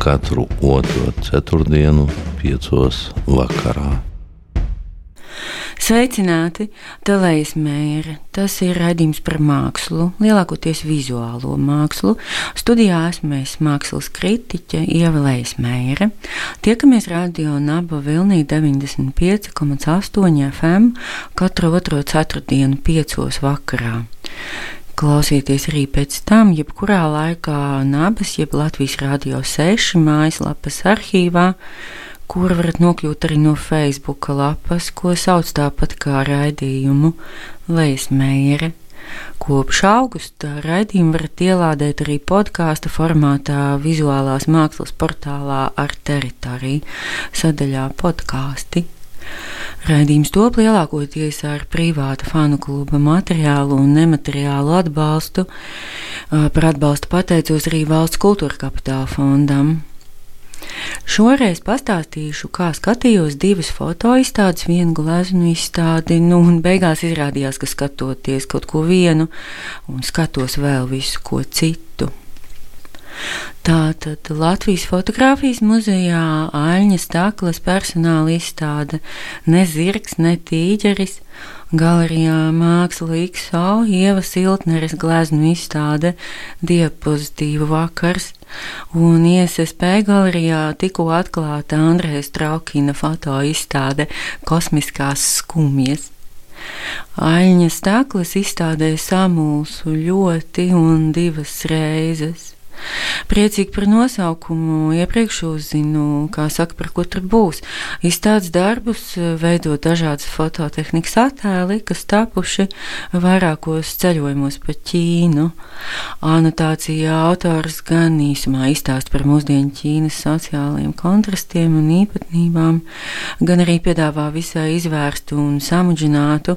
katru 0.00 0.46
otro 0.62 1.12
ceturtdienu, 1.20 2.06
piecos 2.40 3.10
vakarā. 3.28 4.00
Sveicināti! 5.80 6.70
Telējas 7.04 7.52
mēra. 7.60 8.14
Tas 8.32 8.54
ir 8.64 8.78
raidījums 8.80 9.20
par 9.24 9.36
mākslu, 9.44 10.10
lielākoties 10.22 10.84
vizuālo 10.88 11.56
mākslu. 11.60 12.16
Studijā 12.56 13.02
esmu 13.10 13.42
es 13.42 13.58
mākslas 13.60 14.08
kritiķe 14.16 14.80
Ieva 14.88 15.20
Lejas 15.26 15.56
mēra. 15.60 16.08
Tiekamies 16.64 17.08
radio 17.12 17.58
Naba 17.60 18.00
Vilnī 18.04 18.40
95,8 18.48 19.52
FM 20.48 20.84
katru 21.36 21.74
otro 21.76 22.00
ceturtdienu 22.00 22.80
piecos 22.84 23.42
vakarā 23.44 24.06
klausieties 25.00 25.64
arī 25.70 25.86
pēc 25.88 26.18
tam, 26.28 26.50
jebkurā 26.52 27.00
laikā 27.08 27.80
Nabas, 27.88 28.34
jeb 28.36 28.52
Latvijas 28.56 28.98
Rādio 29.00 29.40
6 29.46 29.96
mājaslapas 29.96 30.82
arhīvā, 30.92 31.46
kur 32.30 32.52
varat 32.58 32.82
nokļūt 32.84 33.24
arī 33.28 33.38
no 33.40 33.54
Facebook 33.56 34.28
lapas, 34.28 34.90
ko 34.92 35.14
sauc 35.16 35.48
tāpat 35.56 35.96
kā 36.04 36.20
raidījumu 36.28 37.14
Leismēra. 37.72 38.74
Kopš 39.40 39.82
augusta 39.88 40.52
raidījumu 40.66 41.16
varat 41.16 41.46
ielādēt 41.48 42.04
arī 42.04 42.20
podkāstu 42.20 42.92
formātā 42.92 43.80
vizuālās 43.80 44.50
mākslas 44.52 44.92
portālā 44.92 45.64
ar 45.80 45.96
teritoriju 46.04 46.84
sadaļā 47.40 47.88
podkāsti. 48.04 48.84
Raidījums 49.88 50.32
top 50.34 50.58
lielākoties 50.60 51.42
ar 51.48 51.64
privāta 51.72 52.28
fanu 52.28 52.58
kluba 52.60 53.00
materiālu 53.00 53.78
un 53.80 53.94
nemateriālu 53.96 54.74
atbalstu. 54.80 55.46
Par 56.30 56.66
atbalstu 56.72 57.10
pateicos 57.10 57.70
arī 57.70 57.86
Valsts 57.88 58.20
kultūra 58.20 58.60
kapitāla 58.60 59.08
fondam. 59.10 59.78
Šoreiz 61.10 61.62
pastāstīšu, 61.66 62.50
kā 62.54 62.70
skatījos 62.76 63.36
divas 63.40 63.70
fotoizstādes, 63.74 64.68
vienu 64.68 64.94
gleznu 64.94 65.50
izstādi, 65.50 66.20
nu, 66.22 66.38
un 66.44 66.60
beigās 66.64 67.02
izrādījās, 67.06 67.58
ka 67.58 67.68
skatoties 67.70 68.46
kaut 68.50 68.68
ko 68.70 68.84
vienu, 68.86 69.30
un 69.90 70.04
skatos 70.06 70.58
vēl 70.60 70.86
visu 70.90 71.22
ko 71.26 71.42
citu. 71.42 72.12
Tātad 73.66 74.30
Latvijas 74.32 74.86
fotografijas 74.88 75.60
muzejā 75.60 76.22
Aļņa 76.56 76.98
Staklas 77.02 77.60
personāla 77.62 78.32
izstāde 78.36 79.02
ne 79.46 79.66
zirgs, 79.68 80.16
ne 80.18 80.36
tīģeris. 80.50 81.20
Galerijā 81.70 82.50
Māksla 82.50 83.20
XO 83.30 83.84
Ieva 83.86 84.24
Siltneres 84.26 84.96
gleznu 84.98 85.52
izstāde 85.52 86.16
Diapozitīvu 86.66 87.68
vakars, 87.70 88.32
un 88.98 89.22
ISSP 89.28 89.84
galerijā 90.08 90.64
tikko 90.80 91.06
atklāta 91.14 91.78
Andrēs 91.78 92.32
Traukina 92.34 92.96
foto 92.98 93.38
izstāde 93.46 94.08
Kosmiskās 94.48 95.22
skumjas. 95.36 96.10
Aļņa 97.30 97.68
Staklas 97.70 98.34
izstādē 98.40 98.96
samulsu 98.98 99.94
ļoti 99.94 100.72
un 100.74 101.12
divas 101.14 101.60
reizes. 101.70 102.56
Priecīgi 103.30 103.70
par 103.74 103.86
nosaukumu. 103.90 104.92
Iepriekš 104.98 105.42
uzzinu, 105.50 106.28
kā 106.34 106.48
saka, 106.52 106.76
par 106.78 106.90
ko 106.94 107.04
tur 107.04 107.22
būs. 107.22 107.62
Izstādes 108.06 108.50
darbus 108.54 109.14
veido 109.16 109.76
dažādas 109.80 110.28
fototehnikas 110.30 111.16
attēli, 111.20 111.80
kas 111.86 112.04
tapuši 112.10 112.68
vairākos 113.12 113.94
ceļojumos 114.02 114.60
pa 114.64 114.74
Ķīnu. 114.90 115.50
Anotācijā 116.26 117.14
autors 117.28 117.80
gan 117.86 118.18
īsumā 118.22 118.70
izstāst 118.72 119.12
par 119.12 119.24
mūsdienu 119.28 119.72
Ķīnas 119.76 120.20
sociālajiem 120.24 120.92
kontrastiem 120.96 121.76
un 121.78 121.88
īpatnībām, 122.00 122.80
gan 123.46 123.64
arī 123.64 123.78
piedāvā 123.84 124.28
visai 124.34 124.74
izvērstu 124.76 125.38
un 125.40 125.58
samudžinātu, 125.64 126.56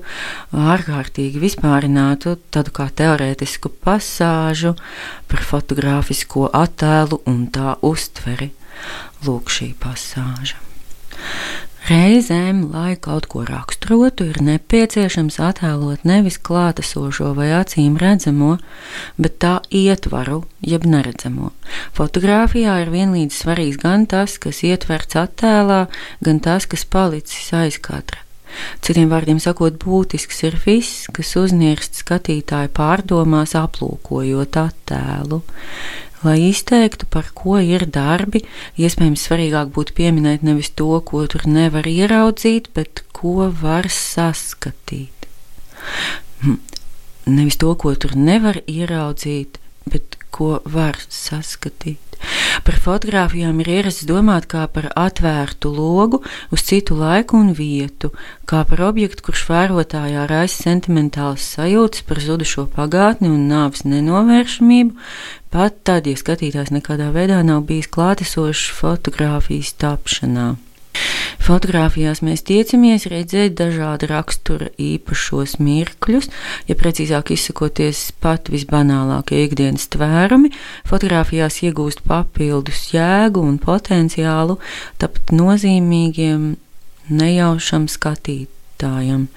ārkārtīgi 0.54 1.42
vispārinātu, 1.44 2.38
tādu 2.54 2.74
kā 2.76 2.90
teorētisku 2.94 3.72
pasāžu 3.84 4.76
par 5.32 5.44
fotogrāfisko 6.14 6.52
attēlu 6.54 7.22
un 7.26 7.48
tā 7.50 7.78
uztveri. 7.82 8.52
Lūk, 9.26 9.50
šī 9.50 9.74
pasāža. 9.80 10.58
Reizēm, 11.84 12.72
lai 12.72 12.96
kaut 12.96 13.28
ko 13.28 13.44
raksturotu, 13.44 14.30
ir 14.32 14.40
nepieciešams 14.40 15.40
attēlot 15.40 16.06
nevis 16.06 16.38
klātesošo 16.40 17.34
vai 17.36 17.52
acīm 17.52 17.98
redzamo, 18.00 18.58
bet 19.18 19.40
tā 19.40 19.60
ietvaru, 19.70 20.46
jeb 20.62 20.86
neredzamo. 20.86 21.52
Fotogrāfijā 21.98 22.80
ir 22.86 22.94
vienlīdz 22.94 23.36
svarīgs 23.36 23.82
gan 23.82 24.08
tas, 24.08 24.38
kas 24.38 24.64
ietverts 24.64 25.20
attēlā, 25.20 25.88
gan 26.24 26.40
tas, 26.40 26.66
kas 26.66 26.86
palicis 26.86 27.52
aiz 27.52 27.82
katra. 27.84 28.23
Citiem 28.84 29.10
vārdiem 29.12 29.40
sakot, 29.44 29.78
būtisks 29.82 30.44
ir 30.48 30.58
viss, 30.66 31.08
kas 31.14 31.34
uznirst 31.40 32.00
skatītāju 32.04 32.72
pārdomās, 32.76 33.56
aplūkojot 33.60 34.60
attēlu. 34.62 35.42
Lai 36.24 36.38
izteiktu, 36.48 37.08
par 37.12 37.34
ko 37.36 37.58
ir 37.60 37.84
darbi, 37.92 38.46
iespējams 38.80 39.26
svarīgāk 39.28 39.74
būtu 39.76 39.96
pieminēt 39.98 40.46
nevis 40.48 40.72
to, 40.72 40.94
ko 41.04 41.26
tur 41.28 41.44
nevar 41.50 41.90
ieraudzīt, 41.90 42.70
bet 42.76 43.04
ko 43.12 43.50
var 43.62 43.90
saskatīt. 43.92 45.28
Hm, 46.46 46.62
nevis 47.28 47.60
to, 47.60 47.74
ko 47.76 47.92
tur 48.00 48.16
nevar 48.16 48.62
ieraudzīt, 48.64 49.60
bet 49.84 50.16
ko 50.32 50.62
var 50.64 51.00
saskatīt. 51.12 52.00
Par 52.62 52.78
fotografijām 52.78 53.62
ir 53.64 53.70
ierasts 53.80 54.06
domāt 54.06 54.46
kā 54.52 54.68
par 54.70 54.92
atvērtu 55.00 55.72
logu 55.74 56.20
uz 56.54 56.66
citu 56.68 56.98
laiku 57.00 57.40
un 57.42 57.54
vietu, 57.58 58.12
kā 58.50 58.62
par 58.70 58.84
objektu, 58.90 59.26
kurš 59.28 59.46
vērotājā 59.50 60.28
raisa 60.30 60.68
sentimentālas 60.68 61.48
sajūtas 61.56 62.06
par 62.08 62.22
zudušo 62.22 62.68
pagātni 62.76 63.32
un 63.32 63.48
nāves 63.50 63.86
nenovēršamību, 63.90 64.94
pat 65.54 65.82
tad, 65.88 66.06
ja 66.08 66.20
skatītājs 66.20 66.74
nekādā 66.76 67.10
veidā 67.16 67.42
nav 67.46 67.66
bijis 67.70 67.90
klātesošs 67.94 68.70
fotografijas 68.78 69.74
tapšanā. 69.82 70.54
Fotogrāfijās 71.44 72.22
mēs 72.24 72.46
tiecamies 72.48 73.04
redzēt 73.12 73.58
dažādu 73.60 74.08
rakstura 74.08 74.70
īpašos 74.80 75.58
mirkļus, 75.60 76.30
ja 76.70 76.78
precīzāk 76.80 77.34
izsakoties, 77.36 78.06
pat 78.24 78.48
visbanālākie 78.54 79.42
ikdienas 79.44 79.90
tvērumi. 79.92 80.54
Fotogrāfijās 80.88 81.60
iegūst 81.68 82.06
papildus 82.08 82.86
jēgu 82.96 83.44
un 83.44 83.60
potenciālu, 83.60 84.56
tapt 85.04 85.36
nozīmīgiem, 85.36 86.54
nejaušam 87.12 87.92
skatīt 87.92 88.63
skatītājam. 88.84 89.28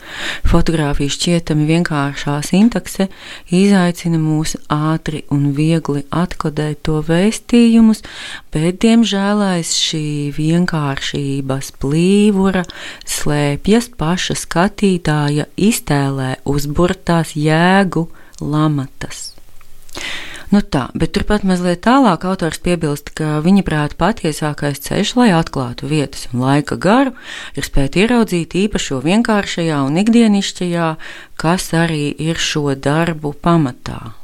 Fotogrāfija 0.46 1.10
šķietami 1.10 1.66
vienkāršā 1.68 2.42
sintakse 2.44 3.08
izaicina 3.50 4.18
mūs 4.18 4.56
ātri 4.68 5.24
un 5.30 5.52
viegli 5.54 6.04
atkodēt 6.10 6.82
to 6.82 7.02
vēstījumus, 7.06 8.02
bet, 8.52 8.80
diemžēl, 8.82 9.42
aiz 9.42 9.74
šī 9.76 10.32
vienkāršības 10.36 11.72
plīvura 11.80 12.64
slēpjas 13.06 13.90
paša 13.96 14.34
skatītāja 14.34 15.46
iztēlē 15.56 16.36
uzburtās 16.44 17.36
jēgu 17.36 18.08
lamatas. 18.40 19.32
Nu 20.52 20.60
tā, 20.62 20.84
bet 20.94 21.10
turpat 21.16 21.42
mazliet 21.42 21.80
tālāk 21.82 22.22
autors 22.28 22.60
piebilst, 22.62 23.10
ka 23.18 23.40
viņa 23.42 23.64
prāta 23.66 23.98
patiesākais 23.98 24.78
ceļš, 24.84 25.16
lai 25.18 25.32
atklātu 25.34 25.90
vietas 25.90 26.28
un 26.30 26.44
laika 26.44 26.78
garu, 26.78 27.16
ir 27.58 27.66
spēt 27.66 27.98
ieraudzīt 27.98 28.54
īpašo 28.54 29.00
vienkāršajā 29.02 29.80
un 29.88 29.98
ikdienišķajā, 30.04 30.92
kas 31.42 31.66
arī 31.74 32.12
ir 32.28 32.38
šo 32.38 32.76
darbu 32.78 33.34
pamatā. 33.42 34.14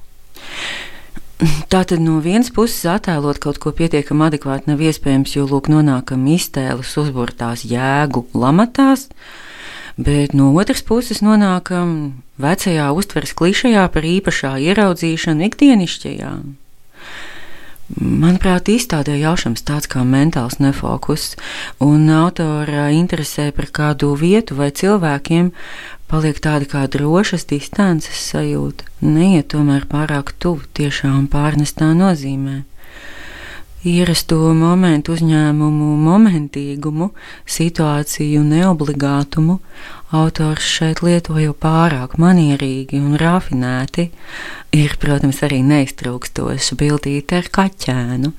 Tātad 1.73 1.99
no 1.99 2.21
vienas 2.23 2.53
puses 2.55 2.85
attēlot 2.87 3.41
kaut 3.43 3.59
ko 3.59 3.73
pietiekami 3.75 4.29
adekvāti 4.29 4.71
nav 4.71 4.83
iespējams, 4.85 5.35
jo 5.35 5.49
lūk, 5.51 5.73
nonākam 5.75 6.23
iztēles 6.31 6.95
uzburtās 7.03 7.65
jēgu 7.67 8.29
lamatās, 8.39 9.09
bet 9.99 10.39
no 10.39 10.53
otras 10.55 10.87
puses 10.87 11.19
nonākam 11.25 12.23
vecajā 12.43 12.89
uztveres 12.97 13.35
klišajā 13.39 13.87
par 13.95 14.09
īpašā 14.09 14.57
ieraudzīšanu 14.71 15.49
ikdienišķajā. 15.49 16.33
Manuprāt, 18.01 18.71
izstādē 18.73 19.19
jaušams 19.21 19.67
tāds 19.69 19.91
kā 19.93 20.01
mentāls 20.09 20.57
nefokus, 20.65 21.35
un 21.85 22.09
autora 22.09 22.89
interesē 22.97 23.51
par 23.53 23.69
kādu 23.69 24.15
vietu 24.17 24.57
vai 24.57 24.71
cilvēkiem 24.73 25.53
paliek 26.09 26.41
tāda 26.41 26.69
kā 26.73 26.87
drošas 26.89 27.45
distances 27.53 28.25
sajūta, 28.33 28.89
neiet 29.05 29.53
tomēr 29.53 29.85
pārāk 29.93 30.33
tuvu 30.41 30.65
tiešām 30.79 31.29
pārnestā 31.33 31.93
nozīmē 31.97 32.63
ierasto 33.89 34.39
momentu 34.55 35.17
uzņēmumu 35.17 35.89
momentīgumu, 36.03 37.11
situāciju 37.49 38.43
neobligātumu, 38.47 39.59
autors 40.15 40.69
šeit 40.69 41.03
lieto 41.03 41.39
jau 41.41 41.55
pārāk 41.57 42.15
manierīgi 42.21 43.01
un 43.01 43.17
rafinēti. 43.21 44.09
Ir, 44.77 44.97
protams, 45.03 45.43
arī 45.45 45.61
neiztrūkstoša 45.67 46.79
bildīte 46.81 47.41
ar 47.43 47.51
kaķēnu. 47.53 48.33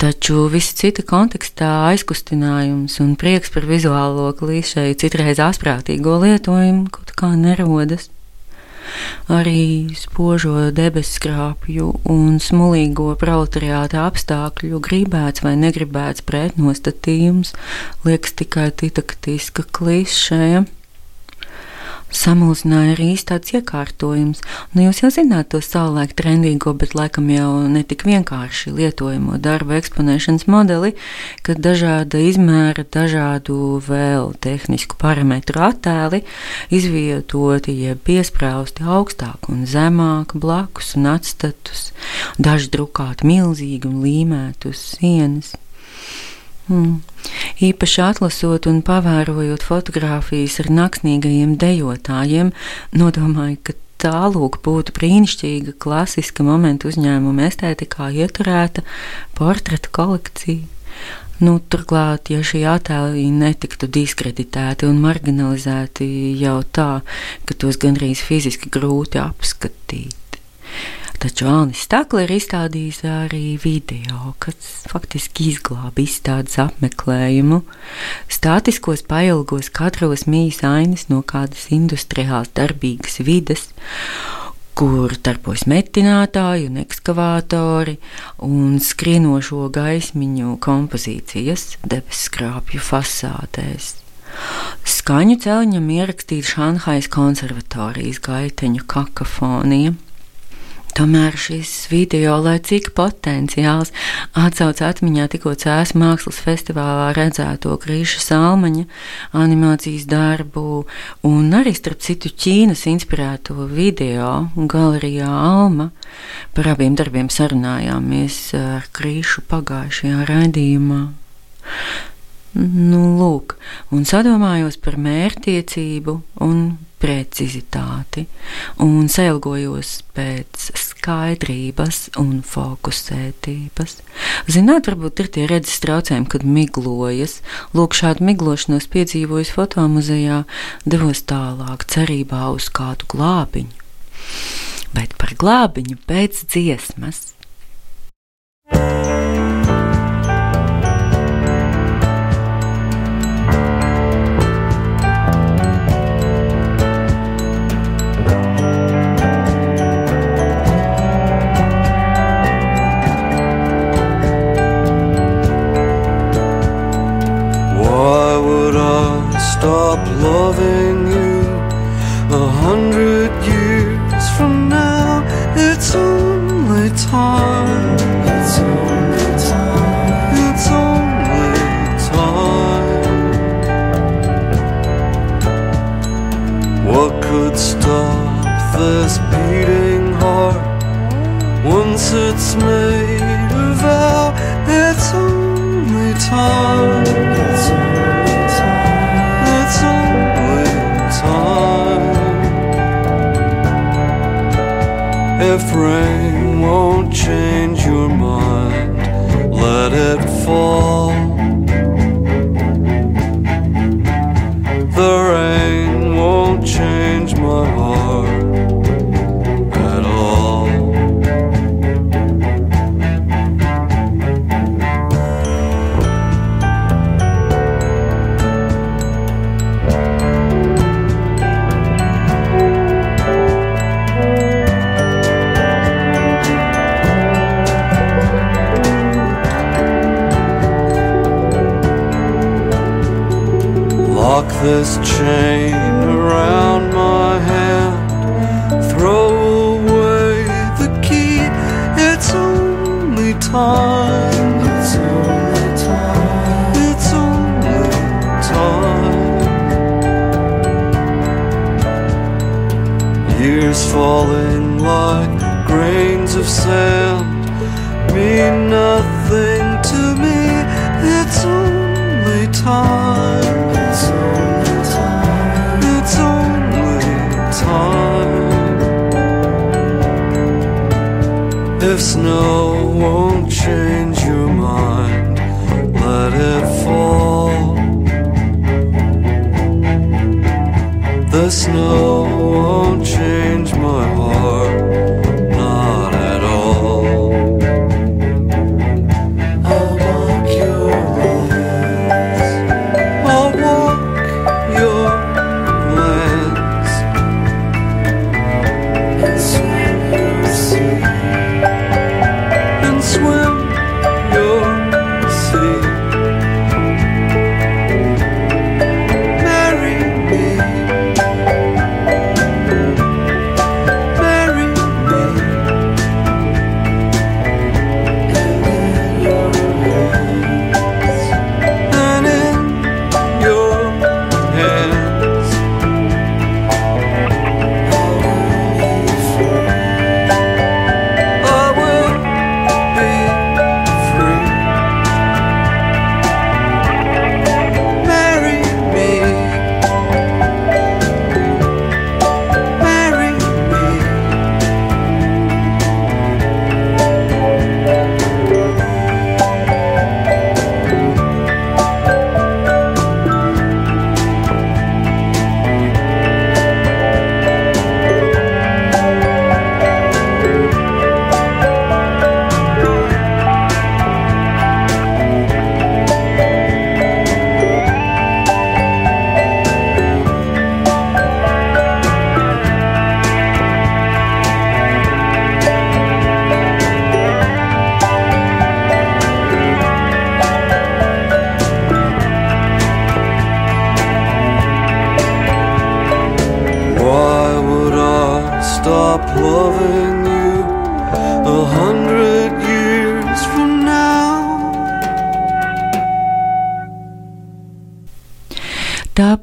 Taču 0.00 0.48
viss 0.50 0.74
cita 0.74 1.04
kontekstā 1.06 1.70
aizkustinājums 1.92 2.98
un 3.04 3.14
prieks 3.20 3.52
par 3.54 3.68
vizuālo 3.68 4.32
klīšēju 4.40 4.98
citreiz 5.04 5.42
asprātīgo 5.44 6.18
lietojumu 6.24 6.90
kaut 6.94 7.14
kā 7.18 7.30
nerodas 7.38 8.10
arī 9.32 9.94
spožo 9.98 10.70
debesu 10.74 11.18
skrāpju 11.18 11.90
un 12.10 12.38
smulīgo 12.42 13.10
proletariāta 13.20 14.04
apstākļu 14.08 14.80
gribēts 14.84 15.44
vai 15.44 15.54
negribēts 15.60 16.24
pretnostatījums 16.28 17.54
liekas 18.06 18.36
tikai 18.40 18.70
titaktiska 18.84 19.66
klišēja 19.74 20.64
samulsināja 22.14 22.94
arī 22.94 23.10
tāds 23.26 23.54
iekārtojums. 23.54 24.42
Nu, 24.74 24.84
jūs 24.86 25.02
jau 25.02 25.10
zināt 25.14 25.50
to 25.52 25.60
savulaik 25.64 26.14
trendīgo, 26.18 26.74
bet 26.78 26.94
laikam 26.96 27.28
jau 27.32 27.66
ne 27.70 27.82
tik 27.86 28.04
vienkārši 28.08 28.72
lietojamo 28.74 29.38
darbu 29.42 29.76
eksponēšanas 29.78 30.46
modeli, 30.50 30.94
kad 31.46 31.62
dažāda 31.64 32.20
izmēra, 32.22 32.86
dažādu 32.96 33.80
vēl 33.84 34.32
tehnisku 34.44 34.98
parametru 35.00 35.64
attēli 35.66 36.22
izvietoti, 36.74 37.74
jeb 37.86 38.02
piesprāusti 38.06 38.86
augstāk 38.86 39.50
un 39.52 39.66
zemāk 39.68 40.36
blakus 40.38 40.94
un 40.98 41.10
atstatus, 41.14 41.90
daži 42.38 42.72
drukāti 42.74 43.28
milzīgi 43.28 43.90
un 43.90 44.00
līmēti 44.04 44.72
uz 44.72 44.88
sienas. 44.94 45.54
Hmm. 46.64 47.02
Īpaši 47.64 48.00
atlasot 48.00 48.66
un 48.70 48.80
pavērojot 48.84 49.64
fotogrāfijas 49.64 50.60
ar 50.62 50.70
naksnīgajiem 50.72 51.58
dejotājiem, 51.60 52.52
nodomāju, 52.96 53.58
ka 53.68 53.74
tā 54.04 54.22
lūk 54.32 54.60
būtu 54.64 54.94
brīnišķīga 54.96 55.76
klasiska 55.80 56.46
momentu 56.46 56.88
uzņēmuma 56.90 57.50
estētikā 57.50 58.10
ieturēta 58.24 58.84
portretu 59.36 59.92
kolekcija. 59.92 60.70
Nu, 61.44 61.58
turklāt, 61.58 62.30
ja 62.30 62.44
šie 62.46 62.62
attēli 62.70 63.26
netiktu 63.34 63.88
diskreditēti 63.90 64.86
un 64.86 65.00
marginalizēti 65.02 66.06
jau 66.40 66.60
tā, 66.64 66.90
ka 67.44 67.56
tos 67.58 67.80
gandrīz 67.82 68.22
fiziski 68.22 68.70
grūti 68.72 69.18
apskatīt. 69.20 70.38
Taču 71.24 71.46
Alnis 71.48 71.80
Stakle 71.86 72.26
ir 72.26 72.34
izstādījis 72.34 72.98
arī 73.08 73.54
video, 73.56 74.34
kas 74.44 74.82
faktiski 74.90 75.46
izglāba 75.54 76.02
izstādes 76.02 76.58
apmeklējumu. 76.60 77.62
Statiskos 78.28 79.00
pailgos 79.08 79.70
katros 79.72 80.26
mīs 80.28 80.60
ainas 80.68 81.06
no 81.08 81.22
kādas 81.24 81.70
industriāls 81.72 82.52
darbīgas 82.52 83.22
vides, 83.24 83.64
kur 84.76 85.16
darbojas 85.24 85.64
metinātāji 85.64 86.68
un 86.68 86.76
ekskavātori 86.84 87.96
un 88.44 88.76
skrienošo 88.84 89.72
gaismiņu 89.72 90.58
kompozīcijas 90.60 91.78
debesu 91.88 92.26
skrāpju 92.28 92.84
fasādēs. 92.84 93.94
Skaņu 94.84 95.40
celiņam 95.40 95.92
ierakstīta 96.02 96.52
Šanhais 96.58 97.08
konservatorijas 97.08 98.20
gaiteņu 98.28 98.84
kakofonija. 98.92 99.96
Tomēr 100.94 101.34
šis 101.34 101.88
video, 101.90 102.36
lai 102.38 102.60
cik 102.62 102.92
potenciāls, 102.94 103.90
atsauc 104.38 104.78
atmiņā 104.86 105.24
tikko 105.32 105.56
Cēlā 105.58 105.88
mākslas 105.98 106.38
festivālā 106.44 107.08
redzēto 107.16 107.74
Grīša 107.82 108.20
Salmaņa 108.22 108.84
animācijas 109.40 110.04
darbu 110.06 110.84
un 111.26 111.50
arī 111.58 111.72
starp 111.74 111.98
citu 112.04 112.30
Ķīnas 112.30 112.84
inspirēto 112.92 113.66
video 113.72 114.46
galerijā 114.54 115.26
Alma. 115.26 115.88
Par 116.54 116.70
abiem 116.76 116.94
darbiem 116.94 117.26
sarunājāmies 117.26 118.38
ar 118.60 118.86
Grīšu 118.94 119.42
pagājušajā 119.50 120.30
raidījumā. 120.30 121.02
Nu, 122.54 123.02
lūk, 123.18 123.58
un 123.90 124.06
sadomājos 124.06 124.78
par 124.78 124.94
mērķtiecību 125.02 126.20
un 126.46 126.66
precizitāti, 127.04 128.24
un 128.80 129.10
sailgojos 129.12 129.98
pēc 130.16 130.70
skaidrības 130.80 132.00
un 132.20 132.38
fokusētības. 132.48 133.98
Zināt, 134.48 134.88
varbūt 134.88 135.24
ir 135.24 135.30
tie 135.36 135.44
redzes 135.50 135.82
traucējumi, 135.84 136.30
kad 136.32 136.48
miglojas. 136.48 137.38
Lūk, 137.76 137.96
šādu 137.98 138.24
miglošanos 138.30 138.88
piedzīvojis 138.94 139.52
fotomuzejā, 139.52 140.42
devos 140.88 141.20
tālāk, 141.28 141.84
cerībā 141.92 142.48
uz 142.56 142.70
kādu 142.72 143.08
glābiņu. 143.12 143.84
Bet 144.96 145.16
par 145.20 145.36
glābiņu 145.36 146.00
pēc 146.08 146.44
dziesmas. 146.48 147.34
stop 148.74 149.13
If 205.56 205.72
rain 205.72 206.62
won't 206.62 207.14
change 207.14 207.86
your 207.86 208.08
mind, 208.08 208.98
let 209.54 209.92
it 209.92 210.20
fall. 210.44 211.33
This 244.24 244.96
chain 245.18 245.74
around 245.74 246.94
my 246.94 247.38
hand. 247.38 248.90
Throw 248.90 249.76
away 249.76 250.44
the 250.80 250.88
key, 251.02 251.40
it's 252.10 252.32
only 252.32 253.34
time. 253.34 254.64
It's 254.72 254.96
only 254.96 255.68
time. 255.84 256.72
It's 256.88 257.08
only 257.12 257.82
time. 258.56 259.24
Years 263.42 263.80
falling 263.92 264.78
like 264.78 265.66
grains 265.66 266.34
of 266.34 266.48
sand 266.48 267.03
Snow 281.96 282.90
won't 282.98 283.43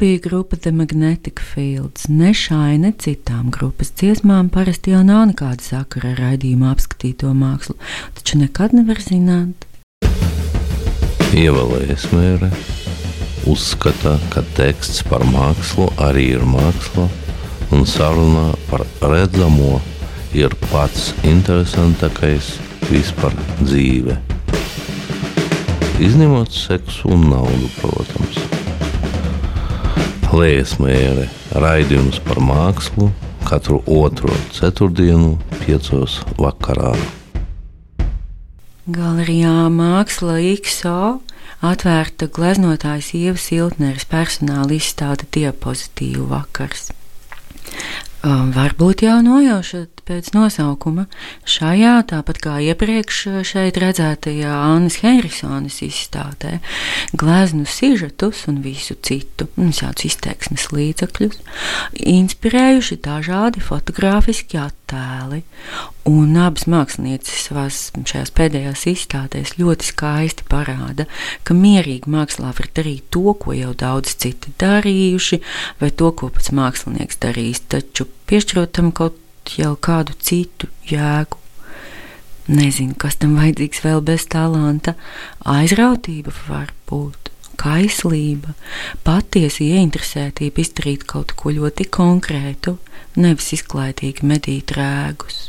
bija 0.02 0.20
grupa 0.20 0.56
The 0.56 0.72
Magnetic 0.72 1.40
Fields. 1.54 2.08
Ne 2.08 2.34
šai, 2.34 2.80
ne 2.82 2.90
citām 2.98 3.52
grupas 3.54 3.92
dziesmām 4.00 4.48
parasti 4.50 4.96
jau 4.96 5.04
nav 5.06 5.28
nekāda 5.30 5.62
sakara 5.62 6.16
ar 6.16 6.22
raidījumu 6.24 6.66
apskatīto 6.72 7.30
mākslu, 7.38 7.76
taču 8.18 8.40
nekad 8.42 8.74
nevar 8.74 8.98
zināt. 9.06 9.68
Ievēlēja 11.38 12.00
smēre, 12.02 12.50
uzskata, 13.52 14.16
ka 14.34 14.42
teksts 14.58 15.04
par 15.06 15.22
mākslu 15.30 15.86
arī 16.02 16.32
ir 16.40 16.48
māksla, 16.50 17.06
un 17.70 17.86
saruna 17.86 18.48
par 18.72 18.88
redzamo 19.06 19.76
ir 20.34 20.56
pats 20.72 21.12
interesantākais 21.22 22.56
vispār 22.90 23.38
dzīve. 23.62 24.18
Izņemot 26.02 26.58
seksu 26.58 27.14
un 27.14 27.30
naudu, 27.36 27.70
protams. 27.78 28.41
Lēsmēre 30.32 31.26
raidījums 31.60 32.22
par 32.24 32.38
mākslu 32.40 33.10
katru 33.44 33.82
otro 33.92 34.32
ceturtdienu, 34.56 35.34
piecos 35.60 36.22
vakarā. 36.40 36.94
Galerijā 38.88 39.68
Māksla 39.76 40.38
XO 40.56 41.20
atvērta 41.68 42.30
gleznotājas 42.32 43.12
Ievas 43.20 43.50
Iltneres 43.52 44.08
personāla 44.08 44.72
izstāde 44.78 45.28
diapozitīvu 45.36 46.30
vakars. 46.32 46.94
Um, 48.24 48.54
varbūt 48.56 49.04
jau 49.04 49.20
nojaušat 49.26 49.91
pēc 50.08 50.32
nosaukuma. 50.36 51.06
Šajā, 51.48 51.94
tāpat 52.10 52.40
kā 52.44 52.58
iepriekš 52.72 53.22
šeit 53.48 53.80
redzētajā 53.82 54.52
Annas 54.52 55.00
Henrisonas 55.04 55.82
izstādē, 55.86 56.60
gleznu 57.18 57.68
sižetus 57.70 58.46
un 58.52 58.62
visu 58.66 58.98
citu, 59.06 59.48
un 59.62 59.72
šādus 59.76 60.10
izteiksmes 60.12 60.70
līdzekļus, 60.76 61.40
inspirējuši 62.14 63.00
dažādi 63.06 63.64
fotogrāfiski 63.64 64.60
attēli. 64.62 65.44
Un 66.10 66.34
abas 66.42 66.66
mākslinieces 66.66 67.46
savās 67.46 67.80
šajās 67.94 68.34
pēdējās 68.38 68.88
izstādēs 68.90 69.56
ļoti 69.60 69.92
skaisti 69.92 70.48
parāda, 70.50 71.06
ka 71.46 71.54
mierīgi 71.54 72.10
mākslā 72.10 72.54
var 72.58 72.72
darīt 72.76 73.12
to, 73.14 73.36
ko 73.38 73.54
jau 73.54 73.76
daudz 73.78 74.16
citi 74.24 74.54
darījuši, 74.62 75.42
vai 75.82 75.92
to, 75.94 76.10
ko 76.18 76.32
pats 76.34 76.50
mākslinieks 76.58 77.22
darīs, 77.22 77.62
taču 77.70 78.10
piešķirot 78.32 78.74
tam 78.80 78.90
kaut 78.96 79.20
jau 79.60 79.76
kādu 79.76 80.16
citu 80.22 80.70
jēgu. 80.90 81.40
Nezinu, 82.52 82.96
kas 83.00 83.16
tam 83.22 83.38
vajadzīgs 83.40 83.84
vēl 83.86 84.02
bez 84.04 84.26
talanta. 84.32 84.96
Aizrautība 85.48 86.34
var 86.48 86.74
būt, 86.90 87.30
kaislība, 87.62 88.56
patiesa 89.06 89.64
ieinteresētība 89.64 90.64
izdarīt 90.64 91.06
kaut 91.08 91.36
ko 91.40 91.54
ļoti 91.56 91.88
konkrētu, 91.94 92.76
nevis 93.16 93.54
izklaidīgi 93.60 94.28
medīt 94.28 94.74
rēgus. 94.76 95.46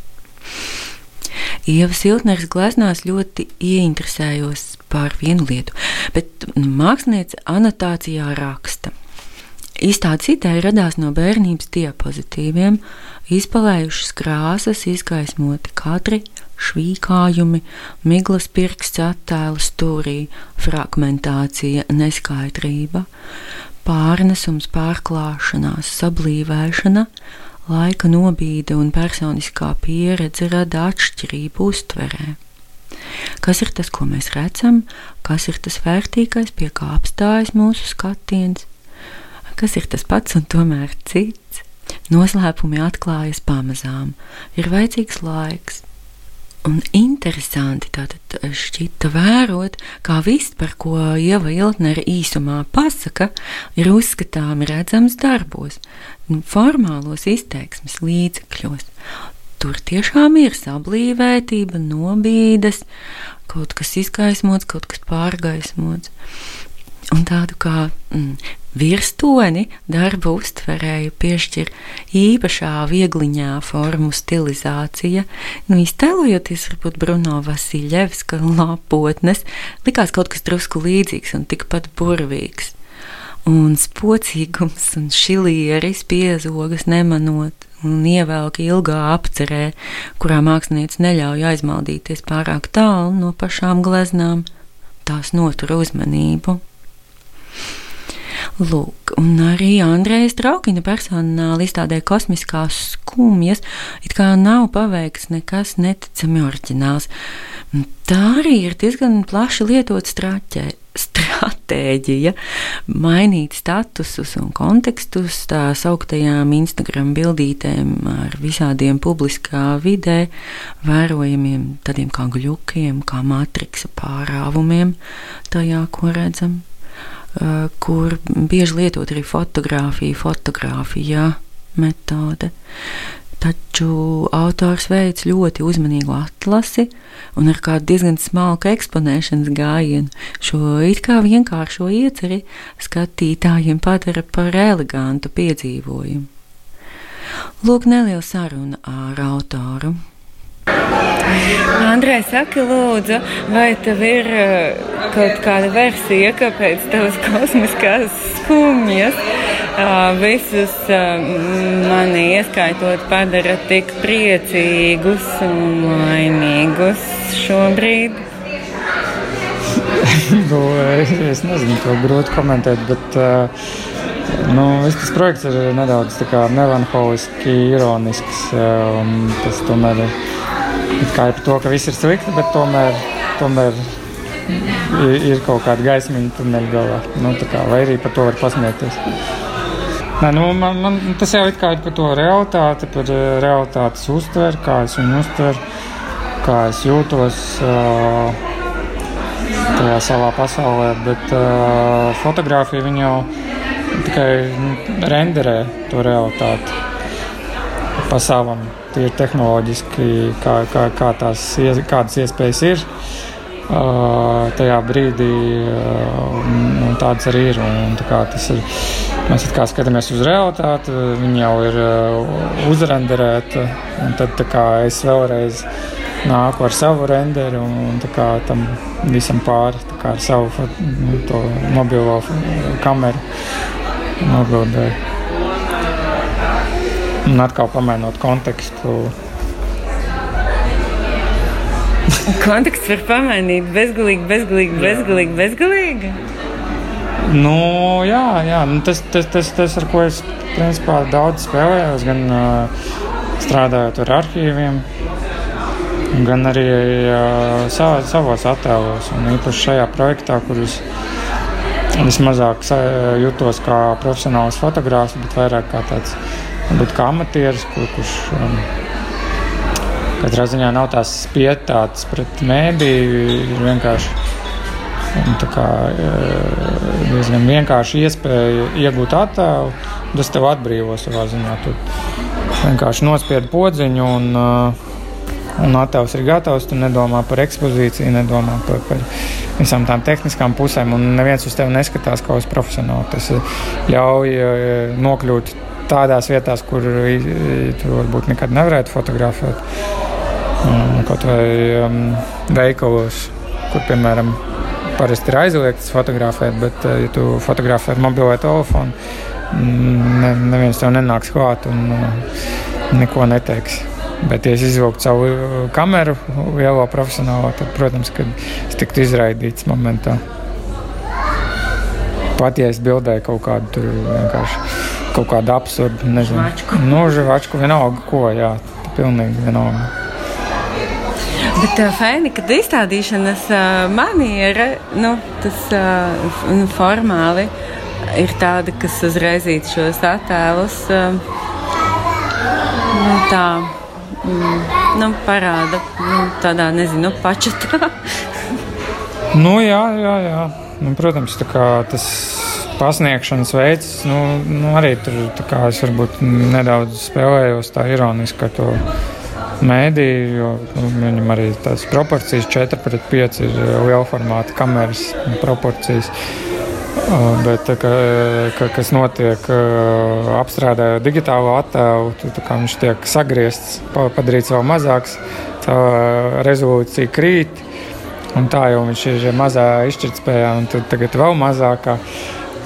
Ieva 1.68 1.94
Siltneres 1.96 2.48
gleznās 2.50 3.04
ļoti 3.08 3.48
ieinteresējos 3.62 4.66
par 4.92 5.16
vienu 5.20 5.46
lietu, 5.48 5.74
bet 6.14 6.46
mākslinieca 6.56 7.40
anotācijā 7.48 8.34
raksta. 8.38 8.91
Izstādes 9.82 10.28
ideja 10.30 10.60
radās 10.68 10.94
no 11.00 11.08
bērnības 11.10 11.66
diapozitīviem, 11.74 12.76
izpalējušas 13.34 14.12
krāsas, 14.14 14.84
izgaismoti 14.86 15.72
kadri, 15.74 16.20
švīkājumi, 16.62 17.62
miglas 18.06 18.46
pirksts 18.46 19.02
attēlu 19.02 19.58
stūrī, 19.58 20.16
fragmentācija, 20.62 21.88
neskaidrība, 21.90 23.08
pārnesums, 23.82 24.70
pārklāšanās, 24.70 25.90
sablīvēšana, 25.98 27.06
laika 27.72 28.10
nobīde 28.12 28.78
un 28.78 28.94
personiskā 28.94 29.74
pieredze 29.82 30.46
rada 30.52 30.86
atšķirību 30.92 31.70
uztverē. 31.72 32.36
Kas 33.42 33.64
ir 33.66 33.74
tas, 33.74 33.90
ko 33.90 34.06
mēs 34.06 34.30
redzam, 34.36 34.84
kas 35.26 35.48
ir 35.50 35.58
tas 35.62 35.82
vērtīgais, 35.82 36.54
pie 36.54 36.70
kā 36.70 36.94
apstājas 36.94 37.50
mūsu 37.58 37.88
skatiens, 37.90 38.68
kas 39.58 39.76
ir 39.80 39.88
tas 39.92 40.04
pats 40.08 40.36
un 40.38 40.46
tomēr 40.48 40.92
cits. 41.08 41.62
Noslēpumi 42.12 42.80
atklājas 42.82 43.42
pamazām, 43.44 44.12
ir 44.56 44.70
vajadzīgs 44.72 45.22
laiks. 45.24 45.82
Un 46.62 46.78
interesanti 46.94 47.88
tātad 47.90 48.36
šķita 48.54 49.08
vērot, 49.10 49.80
kā 50.06 50.20
viss, 50.22 50.52
par 50.54 50.76
ko 50.78 50.94
Ieva 51.18 51.50
Iltnere 51.50 52.04
īsumā 52.06 52.60
pasaka, 52.70 53.32
ir 53.74 53.90
uzskatāmi 53.90 54.68
redzams 54.70 55.16
darbos, 55.18 55.80
formālos 56.46 57.26
izteiksmes 57.26 57.98
līdzekļos. 58.06 58.86
Tur 59.62 59.82
tiešām 59.90 60.38
ir 60.38 60.54
sablīvētība, 60.54 61.82
nobīdes, 61.82 62.84
kaut 63.50 63.74
kas 63.78 63.96
izgaismots, 63.98 64.66
kaut 64.70 64.86
kas 64.90 65.02
pārgaismots. 65.10 66.14
Un 67.12 67.24
tādu 67.28 67.56
kā 67.60 67.76
mm, 68.12 68.34
Virstoni 68.72 69.66
darba 69.84 70.30
uztverēju 70.32 71.12
piešķir 71.20 71.68
īpašā 72.16 72.70
viegliņā 72.88 73.58
formu 73.66 74.08
stilizācija, 74.16 75.26
nu, 75.68 75.80
iztēlojoties 75.82 76.70
varbūt 76.70 76.96
Bruno 77.02 77.42
Vasiljevska 77.44 78.40
lapotnes, 78.40 79.44
likās 79.84 80.14
kaut 80.16 80.32
kas 80.32 80.46
drusku 80.48 80.80
līdzīgs 80.86 81.36
un 81.36 81.44
tikpat 81.52 81.90
burvīgs. 82.00 82.72
Un 83.44 83.76
spocīgums 83.76 84.88
un 84.96 85.10
šilieris 85.12 86.04
piezogas 86.08 86.86
nemanot 86.88 87.68
un 87.84 88.00
ievelk 88.06 88.62
ilgā 88.62 88.98
apcerē, 89.12 89.72
kurā 90.22 90.40
mākslinieks 90.46 91.02
neļauj 91.02 91.48
aizmaldīties 91.50 92.24
pārāk 92.24 92.70
tālu 92.72 93.12
no 93.18 93.36
pašām 93.36 93.82
gleznām, 93.84 94.46
tās 95.04 95.34
notur 95.36 95.74
uzmanību. 95.82 96.60
Lūk, 98.60 99.14
un 99.16 99.38
arī 99.40 99.76
Andrejas 99.84 100.34
Traukina 100.36 100.82
personāla 100.84 101.62
izstādē 101.64 102.02
kosmiskās 102.04 102.76
skumjas 102.96 103.62
it 104.04 104.14
kā 104.16 104.32
nav 104.38 104.68
paveikts 104.74 105.30
nekas 105.32 105.78
neticami 105.80 106.42
oriģināls. 106.44 107.08
Tā 108.08 108.20
arī 108.42 108.58
ir 108.66 108.76
diezgan 108.76 109.22
plaši 109.28 109.64
lietot 109.70 110.10
straķē, 110.10 110.64
stratēģija, 111.00 112.34
mainīt 112.92 113.56
statusus 113.56 114.34
un 114.40 114.50
kontekstus 114.52 115.38
tā 115.48 115.70
sauktajām 115.78 116.52
Instagram 116.56 117.14
bildītēm 117.16 117.94
ar 118.12 118.36
visādiem 118.42 119.00
publiskā 119.02 119.78
vidē 119.80 120.26
vērojamiem 120.84 121.78
tādiem 121.86 122.12
kā 122.12 122.28
gļukiem, 122.36 123.00
kā 123.08 123.22
matriksa 123.24 123.88
pārāvumiem 123.96 124.92
tajā, 125.54 125.86
ko 125.94 126.12
redzam. 126.12 126.60
Kur 127.82 128.18
bieži 128.28 128.76
lietot 128.76 129.12
arī 129.14 129.22
fotografija, 129.24 130.16
fotografija 130.18 131.30
metode. 131.80 132.50
Taču 133.42 134.28
autors 134.36 134.86
veids 134.86 135.24
ļoti 135.26 135.64
uzmanīgu 135.66 136.12
atlasi 136.14 136.84
un 137.40 137.48
ar 137.50 137.58
kādu 137.64 137.88
diezgan 137.90 138.18
smalku 138.20 138.70
eksponēšanas 138.70 139.50
gājienu 139.56 140.12
šo 140.38 140.76
it 140.86 141.00
kā 141.02 141.18
vienkāršo 141.24 141.88
ieceri 141.90 142.42
skatītājiem 142.86 143.82
padara 143.82 144.22
par 144.22 144.54
elegantu 144.54 145.32
piedzīvojumu. 145.34 146.28
Lūk, 147.66 147.88
neliela 147.90 148.22
saruna 148.22 148.78
ar 148.86 149.18
autoru. 149.24 149.96
Andrej, 150.66 152.22
saki, 152.30 152.62
lūdzu, 152.66 153.18
vai 153.52 153.72
tev 153.82 154.02
ir 154.06 154.28
uh, 154.30 155.08
kaut 155.14 155.40
kāda 155.44 155.70
versija, 155.74 156.32
kāpēc 156.38 156.86
tavas 156.92 157.18
kosmiskās 157.24 158.18
skumjas 158.38 159.18
uh, 159.18 160.12
visus 160.20 160.74
uh, 160.88 161.22
mani 161.88 162.28
ieskaitot 162.36 163.06
padara 163.10 163.56
tik 163.68 163.90
priecīgus 164.04 165.26
un 165.46 165.88
laimīgus 166.04 167.08
šobrīd? 167.42 168.20
nu, 170.50 170.60
es 171.30 171.42
nezinu, 171.46 171.80
to 171.82 171.96
grūti 172.04 172.36
komentēt, 172.36 172.86
bet 172.88 173.18
uh, 173.18 173.66
nu, 174.54 174.68
tas 174.86 175.10
projekts 175.16 175.48
ir 175.50 175.58
nedaudz 175.76 176.22
melanholiski, 176.54 177.56
ironisks. 177.74 178.46
Uh, 178.54 179.02
tas 179.42 179.60
tomēr 179.68 180.06
ir 180.06 180.16
kā 181.16 181.28
par 181.30 181.42
to, 181.46 181.58
ka 181.62 181.72
viss 181.72 181.90
ir 181.90 181.96
slikti, 181.96 182.32
bet 182.36 182.48
tomēr, 182.54 182.96
tomēr 183.40 183.76
ir, 185.06 185.24
ir 185.32 185.40
kaut 185.46 185.64
kāda 185.66 185.84
gaismiņa 185.86 186.36
tuneļa 186.38 186.70
galā. 186.72 187.00
Nu, 187.22 187.32
kā, 187.52 187.64
vai 187.70 187.82
arī 187.86 187.98
par 188.02 188.14
to 188.16 188.28
var 188.28 188.38
pasmieties. 188.40 188.98
Nē, 190.22 190.30
nu, 190.36 190.44
man, 190.54 190.78
man, 190.78 191.00
tas 191.18 191.34
jau 191.34 191.42
ir 191.50 191.56
par 191.58 191.96
to 191.98 192.12
realitāti, 192.18 192.88
par 192.94 193.08
eh, 193.10 193.24
realitātes 193.42 194.06
uztveri, 194.12 194.60
kā 194.64 194.82
es 194.86 194.94
viņu 195.00 195.18
uztveru, 195.18 195.64
kā 196.46 196.58
es 196.70 196.84
jūtos 196.86 197.40
uh, 197.62 198.46
tajā 199.78 199.98
savā 200.10 200.30
pasaulē. 200.38 200.92
Bet 201.06 201.34
uh, 201.34 202.14
fotografija 202.22 202.94
jau 203.02 203.16
tikai 204.06 204.30
nu, 204.54 204.72
renderē 205.10 205.58
to 205.90 206.06
realitāti 206.06 206.91
pa 208.12 208.18
savam 208.20 208.60
tīri 208.92 209.08
tehnoloģiski, 209.16 210.06
kā, 210.42 210.58
kā, 210.68 210.88
kā 210.98 211.12
tās, 211.16 211.44
kādas 211.88 212.18
iespējas 212.20 212.58
ir. 212.68 212.82
Uh, 213.72 214.50
tajā 214.58 214.74
brīdī 214.84 215.30
uh, 215.64 216.90
tādas 217.00 217.30
arī 217.30 217.46
ir. 217.54 217.60
Un, 217.62 217.94
tā 217.96 218.18
ir 218.52 218.58
mēs 219.30 219.46
kā 219.56 219.64
skatāmies 219.70 220.10
uz 220.12 220.20
realitāti, 220.26 220.92
viņa 221.22 221.40
jau 221.40 221.54
ir 221.70 221.78
uh, 221.80 222.34
uzrenderēta. 222.68 223.64
Tad 224.18 224.42
kā, 224.52 224.66
es 224.90 225.00
vēlreiz 225.08 225.62
nāku 226.28 226.66
ar 226.68 226.76
savu 226.76 227.08
renderi 227.08 227.56
un, 227.62 227.72
un 227.94 228.02
kā, 228.12 228.28
tam 228.50 228.66
visam 229.08 229.40
pāri 229.46 229.80
kā, 230.02 230.12
ar 230.12 230.20
savu 230.20 230.68
nu, 230.82 231.22
mobilo 231.78 232.20
kameru 232.84 233.24
nobildēju. 234.34 235.11
Un 237.32 237.40
atkal 237.40 237.68
pamainot 237.72 238.18
kontekstu. 238.20 239.06
Konteksts 242.42 242.90
var 242.90 243.04
pamainīt 243.08 243.70
bezgalīgi, 243.72 244.26
bezgalīgi, 244.28 244.76
bezgalīgi, 244.82 245.32
bezgalīgi. 245.38 246.10
Nu, 247.32 247.54
jā, 248.04 248.42
jā. 248.44 248.60
Nu, 248.68 248.82
tas, 248.84 249.00
tas, 249.14 249.30
tas, 249.32 249.48
tas, 249.56 249.78
ar 249.80 249.88
ko 249.88 250.04
es 250.04 250.20
principā 250.52 250.98
daudz 251.08 251.46
spēlēju, 251.48 252.04
gan 252.04 252.22
uh, 252.28 252.84
strādājot 253.40 254.02
ar 254.04 254.14
arhīviem, 254.18 254.78
gan 256.28 256.52
arī 256.52 256.68
uh, 256.68 257.64
savā, 257.72 258.04
savos 258.12 258.44
attēlos. 258.52 259.08
Un 259.16 259.32
īpaši 259.38 259.68
šajā 259.70 259.88
projektā, 259.96 260.42
kurus 260.44 260.76
vismazāk 261.96 262.64
jutos 263.24 263.64
kā 263.64 263.82
profesionāls 264.04 264.60
fotogrāfs, 264.60 265.16
bet 265.24 265.40
vairāk 265.40 265.72
kā 265.72 265.86
tāds 265.88 266.16
būt 266.70 266.94
kā 266.96 267.08
amatieris, 267.12 267.64
kur, 267.74 267.88
kurš 267.96 268.14
um, 268.38 268.58
katrā 270.22 270.46
ziņā 270.50 270.70
nav 270.74 270.90
tās 270.92 271.12
spietāts 271.24 272.06
pret 272.10 272.44
mēdīju, 272.46 273.24
ir 273.40 273.66
vienkārši 273.66 274.40
un, 275.20 275.34
kā, 275.52 275.66
uh, 275.90 276.86
diezgan 277.10 277.44
vienkārši 277.48 278.06
iespēja 278.06 278.68
iegūt 278.86 279.16
attēlu, 279.16 279.72
tas 280.16 280.32
tev 280.32 280.48
atbrīvo 280.52 280.96
savā 281.00 281.26
ziņā. 281.30 281.58
Tu 281.64 281.74
vienkārši 282.62 283.06
nospied 283.08 283.48
podziņu 283.52 284.08
un, 284.16 284.30
uh, 284.38 284.88
un 285.66 285.76
attēls 285.82 286.16
ir 286.16 286.24
gatavs. 286.28 286.68
Tu 286.70 286.78
nedomā 286.78 287.24
par 287.28 287.42
ekspozīciju, 287.44 288.14
nedomā 288.14 288.58
par, 288.68 288.80
par 288.88 289.02
visām 289.58 289.84
tām 289.88 290.04
tehniskām 290.06 290.56
pusēm, 290.58 290.94
un 290.96 291.12
neviens 291.18 291.44
uz 291.48 291.58
tevi 291.58 291.74
neskatās 291.74 292.24
kā 292.24 292.38
uz 292.40 292.48
profesionāli. 292.50 293.10
Tas 293.12 293.28
ļauj 293.92 294.38
uh, 294.38 294.96
nokļūt 295.02 295.54
tādās 295.92 296.30
vietās, 296.32 296.64
kur 296.68 296.84
tu 297.82 297.92
varbūt 297.92 298.30
nekad 298.32 298.54
nevarētu 298.54 298.92
fotografēt. 298.92 299.60
Kaut 301.08 301.24
vai 301.26 301.44
um, 301.82 302.00
veikalos, 302.54 303.26
kur, 303.72 303.82
piemēram, 303.88 304.30
parasti 304.98 305.32
ir 305.32 305.38
aizliegts 305.40 305.90
fotografēt, 305.92 306.58
bet, 306.62 306.84
ja 306.86 307.10
tu 307.12 307.36
fotografē 307.42 307.96
ar 307.96 308.02
mobilo 308.04 308.30
telefonu, 308.40 308.94
ne, 309.58 310.30
neviens 310.54 310.78
tev 310.78 310.94
nenāks 310.94 311.32
klāt 311.34 311.66
un 311.70 311.88
uh, 311.96 312.06
neko 312.94 313.26
neteiks. 313.26 313.80
Bet, 314.30 314.46
ja 314.46 314.54
es 314.54 314.62
izvilktu 314.62 315.02
savu 315.02 315.66
kameru, 315.74 316.14
lielo 316.54 316.86
profesionālo, 316.92 317.50
tad, 317.58 317.72
protams, 317.74 318.12
es 318.68 318.78
tiktu 318.78 319.02
izraidīts 319.02 319.66
momentā. 319.66 320.14
Pat 322.38 322.58
ja 322.58 322.70
es 322.70 322.78
bildēju 322.82 323.26
kaut 323.26 323.42
kādu 323.44 323.74
tur 323.74 323.90
vienkārši 323.90 324.91
kaut 325.12 325.28
kādu 325.30 325.52
absurdu, 325.54 326.08
nezinu, 326.08 326.40
žvačku. 326.40 326.78
Nu, 326.88 327.02
žvačku 327.12 327.60
vienalga, 327.60 328.00
ko, 328.08 328.24
jā, 328.34 328.54
pilnīgi 328.96 329.44
vienalga. 329.46 329.90
Bet 331.62 331.78
uh, 331.82 331.92
fēni, 331.98 332.32
kad 332.34 332.50
izstādīšanas 332.50 333.46
uh, 333.52 333.92
maniera, 333.92 334.72
nu, 334.98 335.14
tas 335.44 335.68
uh, 335.76 336.40
formāli 336.76 337.46
ir 338.18 338.32
tāda, 338.40 338.74
kas 338.82 338.98
uzreiz 339.06 339.46
īt 339.50 339.68
šos 339.70 340.00
attēlus 340.06 340.78
uh, 340.90 341.40
nu, 343.02 343.14
tā, 343.30 343.46
mm, 344.24 344.58
nu, 345.00 345.10
parāda 345.26 345.80
nu, 346.00 346.24
tādā, 346.42 346.70
nezinu, 346.74 347.12
pačatā. 347.22 347.90
nu, 349.44 349.58
jā, 349.62 349.82
jā, 350.00 350.16
jā. 350.26 350.42
Nu, 350.82 350.96
protams, 350.98 351.36
tā 351.38 351.46
kā 351.46 351.66
tas 351.90 352.06
pasniegšanas 352.82 353.54
veids, 353.54 353.90
nu, 354.10 354.18
nu 354.50 354.76
arī 354.78 354.96
tur 355.04 355.14
es 355.68 355.82
varbūt 355.84 356.22
nedaudz 356.26 357.06
spēlējos 357.06 357.70
tā 357.74 357.86
ironiski 357.94 358.48
ar 358.48 358.54
to 358.56 358.70
mēdīju, 359.62 360.30
jo 360.40 360.48
nu, 360.74 360.88
viņam 360.96 361.34
arī 361.34 361.50
tās 361.62 361.84
proporcijas 361.90 362.48
4 362.50 362.80
pret 362.82 363.04
5 363.12 363.42
ir 363.46 363.54
liela 363.86 364.04
formāta 364.08 364.56
kameras 364.58 365.12
proporcijas. 365.42 366.10
Bet, 367.42 367.66
ka, 367.80 367.90
ka, 368.58 368.68
kas 368.76 368.90
notiek, 368.92 369.46
apstrādājot 370.38 371.06
digitālo 371.06 371.54
attēlu, 371.56 372.12
tad 372.20 372.42
viņš 372.50 372.76
tiek 372.82 373.08
sagriezts, 373.08 373.78
padarīts 373.94 374.52
vēl 374.52 374.66
mazāks, 374.68 375.16
tā 375.64 375.78
rezolūcija 376.46 377.12
krīt. 377.12 377.64
Un 378.36 378.46
tā 378.52 378.70
jau 378.72 378.84
viņš 378.86 379.00
ir 379.10 379.24
mazā 379.36 379.66
izšķirtspējā, 379.90 380.52
un 380.60 380.68
tagad 380.88 381.16
vēl 381.20 381.34
mazākā. 381.36 381.98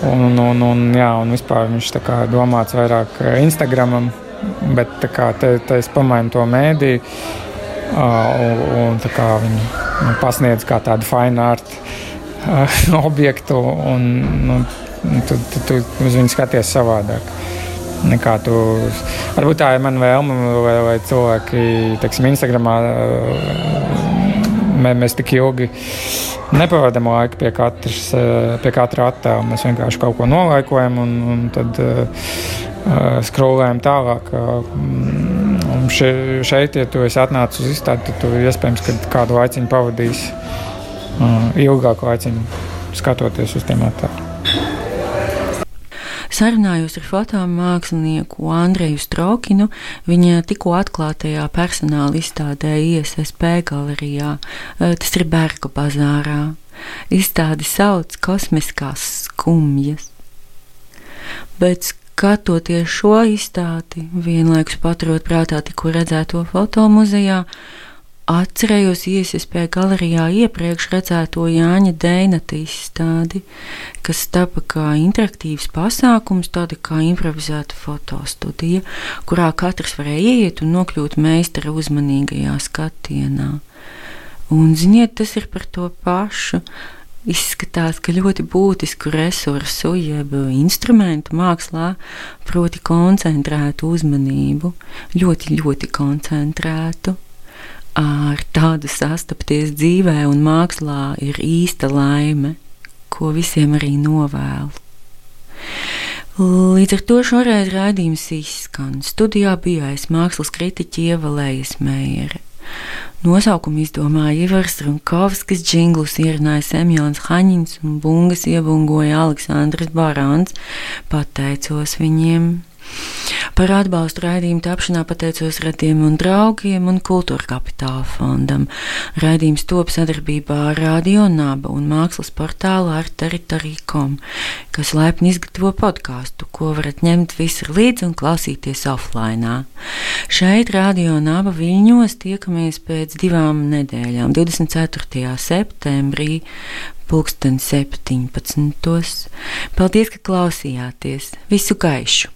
Un, 0.04 0.36
un, 0.36 0.60
un, 0.60 0.80
jā, 0.92 1.08
un 1.22 1.32
vispār 1.32 1.70
viņš 1.70 1.88
ir 1.96 2.08
domāts 2.28 2.76
vairāk 2.76 3.16
Instagramam, 3.40 4.10
bet 4.76 5.06
kā, 5.14 5.30
te, 5.40 5.56
te 5.64 5.78
es 5.80 5.88
pamainu 5.92 6.32
to 6.34 6.44
mēdīju, 6.44 7.00
un, 7.96 8.60
un 8.82 8.98
kā, 9.00 9.30
viņu 9.40 10.16
pasniedz 10.20 10.66
kā 10.68 10.82
tādu 10.84 11.08
fine 11.08 11.40
art 11.40 11.72
objektu, 13.08 13.56
un 13.56 14.04
nu, 14.50 14.60
tu, 15.28 15.38
tu, 15.52 15.64
tu 15.68 15.80
uz 15.80 16.18
viņu 16.18 16.34
skaties 16.34 16.76
savādāk. 16.76 17.32
Nekā 18.06 18.36
tu, 18.44 18.54
varbūt 19.38 19.62
tā 19.62 19.72
ir 19.74 19.82
mana 19.82 20.02
vēlme, 20.02 20.36
vai, 20.62 20.74
vai 20.90 20.96
cilvēki, 21.08 21.62
teiksim, 22.02 22.28
Instagramā 22.28 22.76
mē, 24.84 24.92
mēs 25.00 25.16
tik 25.16 25.32
ilgi 25.38 25.70
nepavadām 26.54 27.08
laiku 27.10 27.40
pie, 27.40 27.50
katras, 27.54 28.12
pie 28.62 28.72
katra 28.74 29.10
attēla. 29.10 29.46
Mēs 29.50 29.66
vienkārši 29.66 30.00
kaut 30.02 30.18
ko 30.18 30.28
nolaikojam 30.30 31.00
un, 31.02 31.16
un 31.32 31.44
tad 31.54 31.80
uh, 31.82 32.28
skrolējam 33.26 33.80
tālāk. 33.84 34.30
Un 34.36 35.88
še, 35.92 36.12
šeit, 36.46 36.78
ja 36.78 36.86
tu 36.90 37.02
esi 37.06 37.20
atnācis 37.22 37.64
uz 37.64 37.74
izstādi, 37.74 38.06
tad 38.10 38.22
tu 38.22 38.30
iespējams 38.38 38.86
kādu 39.12 39.40
laiciņu 39.40 39.70
pavadīsi 39.72 40.30
ilgāku 41.66 42.10
laiciņu 42.10 42.46
skatoties 42.96 43.58
uz 43.58 43.66
tiem 43.66 43.84
attēliem. 43.86 44.25
Sarunājos 46.36 46.98
ar 47.00 47.04
fotomākslinieku 47.08 48.50
Andreju 48.52 48.98
Strokinu, 49.00 49.70
viņa 50.04 50.42
tikko 50.44 50.74
atklātajā 50.76 51.46
personāla 51.54 52.18
izstādē 52.20 52.74
ISSP 52.76 53.46
galerijā, 53.70 54.34
tas 54.76 55.16
ir 55.16 55.24
Berga 55.32 55.70
bazārā. 55.72 56.40
Izstādi 57.08 57.64
sauc 57.64 58.18
Kosmiskās 58.20 59.06
skumjas. 59.30 60.10
Bet 61.56 61.88
skatoties 61.88 62.92
šo 62.98 63.22
izstādi, 63.32 64.04
vienlaikus 64.12 64.76
paturot 64.82 65.24
prātā 65.24 65.62
tikko 65.64 65.94
redzēto 65.96 66.44
fotomuzejā, 66.52 67.46
Atcerējos 68.26 69.04
iesispēju 69.06 69.68
galerijā 69.70 70.24
iepriekš 70.34 70.88
redzēto 70.90 71.44
Jāņa 71.46 71.92
Deinata 72.02 72.56
izstādi, 72.58 73.44
kas 74.02 74.24
tapa 74.34 74.64
kā 74.66 74.86
interaktīvs 74.98 75.68
pasākums, 75.70 76.48
tāda 76.50 76.74
kā 76.74 76.98
improvizēta 77.06 77.76
fotostudija, 77.78 78.80
kurā 79.30 79.52
katrs 79.54 79.94
varēja 80.00 80.32
ieiet 80.32 80.62
un 80.66 80.74
nokļūt 80.74 81.14
meistara 81.22 81.70
uzmanīgajā 81.70 82.56
skatienā. 82.64 83.46
Un, 84.50 84.72
ziniet, 84.74 85.14
tas 85.20 85.36
ir 85.38 85.46
par 85.52 85.62
to 85.70 85.92
pašu. 86.02 86.64
Izskatās, 87.30 88.00
ka 88.02 88.14
ļoti 88.14 88.42
būtisku 88.46 89.10
resursu, 89.14 89.92
jeb 89.98 90.34
instrumentu 90.50 91.38
mākslā, 91.38 91.92
proti 92.46 92.82
koncentrētu 92.90 93.92
uzmanību, 93.94 94.72
ļoti, 95.14 95.60
ļoti 95.62 95.90
koncentrētu 95.94 97.14
ar 97.96 98.42
tādu 98.54 98.90
sastapties 98.92 99.72
dzīvē 99.76 100.26
un 100.28 100.42
mākslā 100.44 101.16
ir 101.24 101.38
īsta 101.42 101.88
laime, 101.92 102.56
ko 103.08 103.32
visiem 103.36 103.76
arī 103.78 103.94
novēlu. 104.00 104.72
Līdz 106.36 106.92
ar 106.98 107.02
to 107.08 107.22
šoreiz 107.24 107.70
raidījums 107.72 108.26
izskan. 108.36 108.98
Studijā 109.00 109.54
bija 109.64 109.88
aiz 109.94 110.10
mākslas 110.12 110.52
kritiķa 110.52 111.06
Ievalējas 111.14 111.78
Meijere. 111.80 112.42
Nosaukumu 113.24 113.80
izdomāja 113.80 114.44
Ivars 114.44 114.82
Runkovskis, 114.84 115.64
džinglus 115.64 116.18
ierunāja 116.20 116.66
Semjons 116.66 117.24
Haņins 117.30 117.80
un 117.80 117.96
bungas 118.04 118.44
iebungoja 118.50 119.22
Aleksandrs 119.24 119.88
Barāns. 119.96 120.52
Pateicos 121.08 121.96
viņiem! 122.02 122.50
Par 123.56 123.70
atbalstu 123.72 124.20
raidījumu 124.20 124.60
tapšanā 124.60 125.02
pateicos 125.08 125.62
radiem 125.64 126.02
un 126.04 126.18
draugiem 126.20 126.90
un 126.90 126.98
kultūra 127.00 127.46
kapitāla 127.54 128.02
fondam. 128.04 128.66
Raidījums 129.22 129.64
top 129.70 129.88
sadarbībā 129.94 130.58
ar 130.72 130.80
Radio 130.82 131.24
Naba 131.32 131.72
un 131.72 131.86
mākslas 131.88 132.28
portālu 132.36 132.92
ar 132.92 133.08
teritoriju.com, 133.08 134.18
kas 134.76 134.92
laipni 134.98 135.32
izgatavo 135.32 135.72
podkāstu, 135.80 136.50
ko 136.52 136.74
varat 136.76 137.00
ņemt 137.06 137.32
visur 137.38 137.72
līdzi 137.78 138.10
un 138.10 138.14
klausīties 138.18 138.84
offline. 138.92 139.62
Šeit 140.28 140.74
Radio 140.76 141.16
Naba 141.24 141.56
Viļņos 141.56 142.18
tiekamies 142.26 142.82
pēc 142.84 143.16
divām 143.24 143.66
nedēļām, 143.72 144.36
24. 144.36 145.32
septembrī. 145.48 146.42
Pulksten 147.06 147.56
17. 147.62 149.28
Paldies, 149.80 150.10
ka 150.12 150.24
klausījāties! 150.28 151.36
Visu 151.48 151.78
gaišu! 151.78 152.35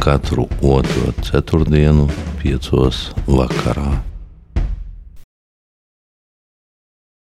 katru 0.00 0.48
otro 0.62 1.12
ceturtdienu, 1.22 2.08
piecos 2.40 3.10
vakarā. 3.28 4.09